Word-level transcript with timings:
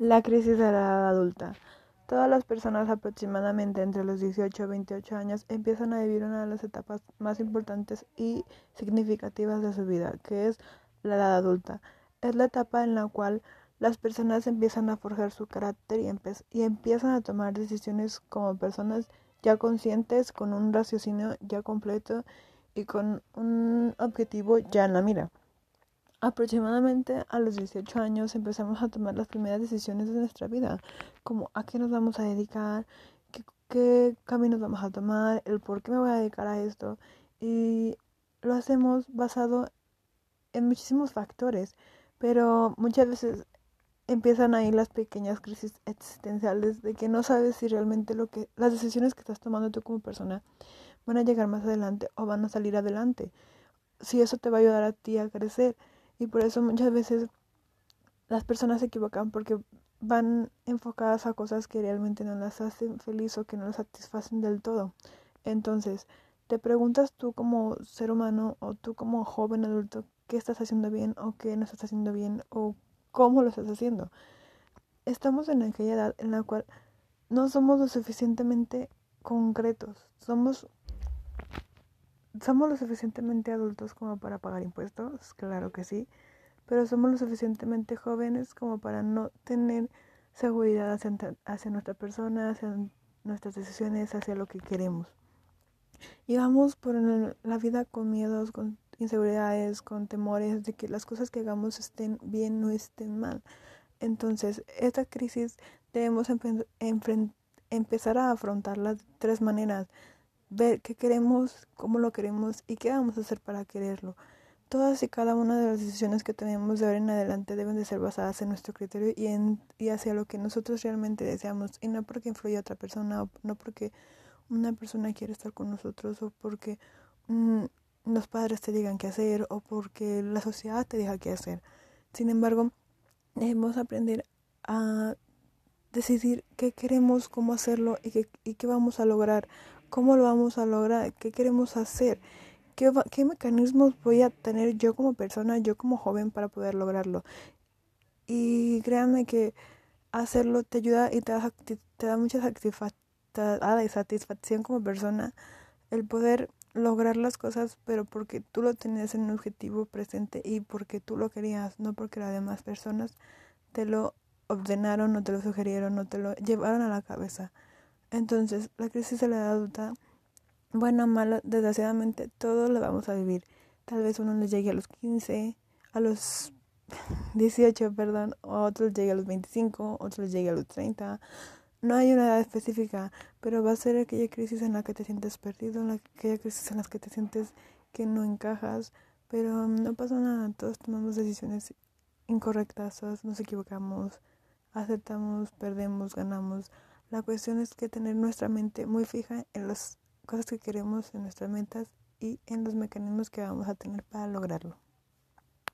La 0.00 0.22
crisis 0.22 0.58
de 0.58 0.64
la 0.64 0.70
edad 0.70 1.08
adulta. 1.08 1.52
Todas 2.08 2.28
las 2.28 2.42
personas 2.44 2.90
aproximadamente 2.90 3.80
entre 3.80 4.02
los 4.02 4.18
18 4.18 4.64
y 4.64 4.66
28 4.66 5.16
años 5.16 5.46
empiezan 5.48 5.92
a 5.92 6.02
vivir 6.02 6.24
una 6.24 6.40
de 6.40 6.48
las 6.48 6.64
etapas 6.64 7.04
más 7.20 7.38
importantes 7.38 8.04
y 8.16 8.44
significativas 8.74 9.62
de 9.62 9.72
su 9.72 9.86
vida, 9.86 10.16
que 10.24 10.48
es 10.48 10.58
la 11.04 11.14
edad 11.14 11.36
adulta. 11.36 11.80
Es 12.22 12.34
la 12.34 12.46
etapa 12.46 12.82
en 12.82 12.96
la 12.96 13.06
cual 13.06 13.40
las 13.78 13.96
personas 13.96 14.48
empiezan 14.48 14.90
a 14.90 14.96
forjar 14.96 15.30
su 15.30 15.46
carácter 15.46 16.00
y, 16.00 16.10
y 16.50 16.62
empiezan 16.62 17.12
a 17.12 17.20
tomar 17.20 17.54
decisiones 17.54 18.18
como 18.18 18.56
personas 18.56 19.08
ya 19.42 19.58
conscientes, 19.58 20.32
con 20.32 20.54
un 20.54 20.72
raciocinio 20.72 21.36
ya 21.40 21.62
completo 21.62 22.24
y 22.74 22.84
con 22.84 23.22
un 23.36 23.94
objetivo 24.00 24.58
ya 24.58 24.86
en 24.86 24.92
la 24.92 25.02
mira. 25.02 25.30
Aproximadamente 26.24 27.22
a 27.28 27.38
los 27.38 27.56
18 27.56 28.00
años 28.00 28.34
empezamos 28.34 28.82
a 28.82 28.88
tomar 28.88 29.14
las 29.14 29.28
primeras 29.28 29.60
decisiones 29.60 30.08
de 30.08 30.20
nuestra 30.20 30.46
vida, 30.46 30.80
como 31.22 31.50
a 31.52 31.64
qué 31.64 31.78
nos 31.78 31.90
vamos 31.90 32.18
a 32.18 32.22
dedicar, 32.22 32.86
qué, 33.68 34.16
caminos 34.24 34.58
vamos 34.58 34.82
a 34.82 34.88
tomar, 34.88 35.42
el 35.44 35.60
por 35.60 35.82
qué 35.82 35.90
me 35.90 35.98
voy 35.98 36.08
a 36.08 36.14
dedicar 36.14 36.46
a 36.46 36.62
esto. 36.62 36.96
Y 37.40 37.98
lo 38.40 38.54
hacemos 38.54 39.04
basado 39.08 39.68
en 40.54 40.66
muchísimos 40.66 41.12
factores, 41.12 41.76
pero 42.16 42.72
muchas 42.78 43.06
veces 43.06 43.44
empiezan 44.06 44.54
ahí 44.54 44.72
las 44.72 44.88
pequeñas 44.88 45.40
crisis 45.40 45.74
existenciales 45.84 46.80
de 46.80 46.94
que 46.94 47.10
no 47.10 47.22
sabes 47.22 47.56
si 47.56 47.68
realmente 47.68 48.14
lo 48.14 48.28
que 48.28 48.48
las 48.56 48.72
decisiones 48.72 49.14
que 49.14 49.20
estás 49.20 49.40
tomando 49.40 49.70
tú 49.70 49.82
como 49.82 49.98
persona 49.98 50.42
van 51.04 51.18
a 51.18 51.22
llegar 51.22 51.48
más 51.48 51.64
adelante 51.64 52.08
o 52.14 52.24
van 52.24 52.46
a 52.46 52.48
salir 52.48 52.78
adelante. 52.78 53.30
Si 54.00 54.22
eso 54.22 54.38
te 54.38 54.48
va 54.48 54.56
a 54.56 54.60
ayudar 54.62 54.84
a 54.84 54.92
ti 54.92 55.18
a 55.18 55.28
crecer 55.28 55.76
y 56.18 56.26
por 56.26 56.42
eso 56.42 56.62
muchas 56.62 56.92
veces 56.92 57.26
las 58.28 58.44
personas 58.44 58.80
se 58.80 58.86
equivocan 58.86 59.30
porque 59.30 59.58
van 60.00 60.50
enfocadas 60.66 61.26
a 61.26 61.32
cosas 61.32 61.68
que 61.68 61.80
realmente 61.80 62.24
no 62.24 62.34
las 62.34 62.60
hacen 62.60 62.98
feliz 63.00 63.38
o 63.38 63.44
que 63.44 63.56
no 63.56 63.66
las 63.66 63.76
satisfacen 63.76 64.40
del 64.40 64.60
todo. 64.60 64.92
Entonces, 65.44 66.06
te 66.46 66.58
preguntas 66.58 67.12
tú 67.12 67.32
como 67.32 67.76
ser 67.84 68.10
humano 68.10 68.56
o 68.60 68.74
tú 68.74 68.94
como 68.94 69.24
joven 69.24 69.64
adulto 69.64 70.04
qué 70.26 70.36
estás 70.36 70.60
haciendo 70.60 70.90
bien 70.90 71.14
o 71.18 71.34
qué 71.36 71.56
no 71.56 71.64
estás 71.64 71.84
haciendo 71.84 72.12
bien 72.12 72.42
o 72.50 72.74
cómo 73.12 73.42
lo 73.42 73.48
estás 73.48 73.68
haciendo. 73.70 74.10
Estamos 75.04 75.48
en 75.48 75.62
aquella 75.62 75.94
edad 75.94 76.14
en 76.18 76.30
la 76.30 76.42
cual 76.42 76.64
no 77.28 77.48
somos 77.48 77.78
lo 77.78 77.88
suficientemente 77.88 78.88
concretos, 79.22 80.06
somos 80.18 80.68
¿Somos 82.40 82.68
lo 82.68 82.76
suficientemente 82.76 83.52
adultos 83.52 83.94
como 83.94 84.16
para 84.16 84.38
pagar 84.38 84.62
impuestos? 84.62 85.34
Claro 85.34 85.70
que 85.70 85.84
sí, 85.84 86.08
pero 86.66 86.86
somos 86.86 87.12
lo 87.12 87.18
suficientemente 87.18 87.94
jóvenes 87.94 88.54
como 88.54 88.78
para 88.78 89.02
no 89.02 89.30
tener 89.44 89.88
seguridad 90.32 90.92
hacia, 90.92 91.70
nuestra 91.70 91.94
persona, 91.94 92.50
hacia 92.50 92.76
nuestras 93.22 93.54
decisiones, 93.54 94.14
hacia 94.14 94.34
lo 94.34 94.46
que 94.46 94.58
queremos. 94.58 95.06
Y 96.26 96.36
vamos 96.36 96.74
por 96.74 96.96
la 97.42 97.58
vida 97.58 97.84
con 97.84 98.10
miedos, 98.10 98.50
con 98.50 98.78
inseguridades, 98.98 99.80
con 99.80 100.08
temores 100.08 100.64
de 100.64 100.72
que 100.72 100.88
las 100.88 101.06
cosas 101.06 101.30
que 101.30 101.40
hagamos 101.40 101.78
estén 101.78 102.18
bien 102.22 102.62
o 102.64 102.70
estén 102.70 103.18
mal. 103.18 103.42
Entonces, 104.00 104.64
esta 104.78 105.04
crisis 105.04 105.56
debemos 105.92 106.28
empezar 107.70 108.18
a 108.18 108.32
afrontarla 108.32 108.94
de 108.94 109.02
tres 109.18 109.40
maneras 109.40 109.86
ver 110.54 110.80
qué 110.80 110.94
queremos, 110.94 111.66
cómo 111.74 111.98
lo 111.98 112.12
queremos 112.12 112.62
y 112.66 112.76
qué 112.76 112.90
vamos 112.90 113.18
a 113.18 113.22
hacer 113.22 113.40
para 113.40 113.64
quererlo. 113.64 114.16
Todas 114.68 115.02
y 115.02 115.08
cada 115.08 115.34
una 115.34 115.58
de 115.58 115.66
las 115.66 115.80
decisiones 115.80 116.24
que 116.24 116.34
tenemos 116.34 116.80
de 116.80 116.86
ahora 116.86 116.98
en 116.98 117.10
adelante 117.10 117.54
deben 117.54 117.76
de 117.76 117.84
ser 117.84 118.00
basadas 118.00 118.40
en 118.42 118.48
nuestro 118.48 118.72
criterio 118.72 119.12
y, 119.78 119.88
hacia 119.88 120.14
lo 120.14 120.24
que 120.24 120.38
nosotros 120.38 120.82
realmente 120.82 121.24
deseamos 121.24 121.72
y 121.80 121.88
no 121.88 122.02
porque 122.02 122.28
influya 122.30 122.60
otra 122.60 122.74
persona 122.74 123.28
no 123.42 123.54
porque 123.54 123.92
una 124.48 124.72
persona 124.72 125.12
quiere 125.12 125.32
estar 125.32 125.52
con 125.52 125.70
nosotros 125.70 126.22
o 126.22 126.30
porque 126.30 126.78
mm, 127.28 127.64
los 128.06 128.28
padres 128.28 128.60
te 128.60 128.72
digan 128.72 128.98
qué 128.98 129.08
hacer 129.08 129.46
o 129.50 129.60
porque 129.60 130.22
la 130.22 130.40
sociedad 130.40 130.86
te 130.86 130.96
diga 130.96 131.18
qué 131.18 131.32
hacer. 131.32 131.62
Sin 132.12 132.30
embargo, 132.30 132.70
debemos 133.34 133.76
aprender 133.76 134.24
a 134.66 135.14
decidir 135.92 136.44
qué 136.56 136.72
queremos, 136.72 137.28
cómo 137.28 137.52
hacerlo 137.52 137.96
y 138.02 138.10
qué, 138.10 138.28
y 138.44 138.54
qué 138.54 138.66
vamos 138.66 139.00
a 139.00 139.06
lograr 139.06 139.48
¿Cómo 139.94 140.16
lo 140.16 140.24
vamos 140.24 140.58
a 140.58 140.66
lograr? 140.66 141.12
¿Qué 141.12 141.30
queremos 141.30 141.76
hacer? 141.76 142.18
¿Qué, 142.74 142.90
¿Qué 143.12 143.24
mecanismos 143.24 143.94
voy 144.02 144.22
a 144.22 144.30
tener 144.30 144.76
yo 144.76 144.96
como 144.96 145.14
persona, 145.14 145.58
yo 145.58 145.76
como 145.76 145.96
joven 145.96 146.32
para 146.32 146.48
poder 146.48 146.74
lograrlo? 146.74 147.22
Y 148.26 148.82
créanme 148.82 149.24
que 149.24 149.54
hacerlo 150.10 150.64
te 150.64 150.78
ayuda 150.78 151.10
y 151.12 151.20
te 151.20 151.30
da, 151.30 152.16
mucha 152.16 152.40
satisfacción 153.88 154.64
como 154.64 154.82
persona 154.82 155.32
el 155.92 156.04
poder 156.04 156.50
lograr 156.72 157.16
las 157.16 157.38
cosas, 157.38 157.78
pero 157.84 158.04
porque 158.04 158.40
tú 158.40 158.62
lo 158.62 158.74
tenías 158.74 159.14
en 159.14 159.20
un 159.20 159.30
objetivo 159.30 159.86
presente 159.86 160.42
y 160.44 160.58
porque 160.58 160.98
tú 160.98 161.16
lo 161.16 161.30
querías, 161.30 161.78
no 161.78 161.92
porque 161.92 162.18
las 162.18 162.32
demás 162.32 162.64
personas 162.64 163.16
te 163.70 163.84
lo 163.84 164.14
ordenaron 164.48 165.14
o 165.14 165.22
te 165.22 165.30
lo 165.30 165.40
sugirieron 165.40 165.96
o 166.00 166.04
te 166.04 166.18
lo 166.18 166.34
llevaron 166.34 166.82
a 166.82 166.88
la 166.88 167.00
cabeza. 167.00 167.52
Entonces, 168.14 168.70
la 168.78 168.88
crisis 168.90 169.18
de 169.18 169.26
la 169.26 169.38
edad 169.38 169.50
adulta, 169.50 169.92
bueno 170.72 171.02
o 171.02 171.06
malo, 171.08 171.40
desgraciadamente 171.42 172.28
todos 172.38 172.70
lo 172.70 172.78
vamos 172.78 173.08
a 173.08 173.14
vivir. 173.14 173.42
Tal 173.86 174.04
vez 174.04 174.20
uno 174.20 174.34
les 174.34 174.52
llegue 174.52 174.70
a 174.70 174.72
los 174.72 174.86
15, 174.86 175.56
a 175.92 175.98
los 175.98 176.52
18, 177.34 177.92
perdón, 177.92 178.36
otros 178.40 178.92
llegue 178.92 179.10
a 179.10 179.14
los 179.16 179.26
25, 179.26 179.96
otros 179.98 180.30
llegue 180.30 180.50
a 180.50 180.52
los 180.52 180.64
30. 180.68 181.20
No 181.82 181.96
hay 181.96 182.12
una 182.12 182.26
edad 182.26 182.38
específica, 182.38 183.10
pero 183.40 183.64
va 183.64 183.72
a 183.72 183.76
ser 183.76 183.98
aquella 183.98 184.28
crisis 184.28 184.62
en 184.62 184.74
la 184.74 184.84
que 184.84 184.94
te 184.94 185.02
sientes 185.02 185.36
perdido, 185.36 185.80
en 185.80 185.88
la, 185.88 185.94
aquella 185.94 186.38
crisis 186.38 186.70
en 186.70 186.76
la 186.76 186.84
que 186.84 187.00
te 187.00 187.10
sientes 187.10 187.52
que 187.90 188.06
no 188.06 188.22
encajas, 188.22 188.92
pero 189.28 189.66
no 189.66 189.92
pasa 189.94 190.20
nada, 190.20 190.52
todos 190.56 190.78
tomamos 190.78 191.16
decisiones 191.16 191.74
incorrectas, 192.28 193.00
todos 193.00 193.24
nos 193.24 193.40
equivocamos, 193.40 194.20
aceptamos, 194.72 195.50
perdemos, 195.58 196.14
ganamos. 196.14 196.70
La 197.14 197.22
cuestión 197.22 197.60
es 197.60 197.74
que 197.74 197.88
tener 197.88 198.16
nuestra 198.16 198.48
mente 198.48 198.86
muy 198.86 199.04
fija 199.04 199.46
en 199.54 199.68
las 199.68 199.98
cosas 200.26 200.46
que 200.46 200.58
queremos, 200.58 201.14
en 201.14 201.22
nuestras 201.22 201.48
metas 201.48 201.86
y 202.18 202.40
en 202.46 202.64
los 202.64 202.74
mecanismos 202.74 203.30
que 203.30 203.40
vamos 203.40 203.68
a 203.68 203.76
tener 203.76 204.02
para 204.02 204.26
lograrlo. 204.26 204.83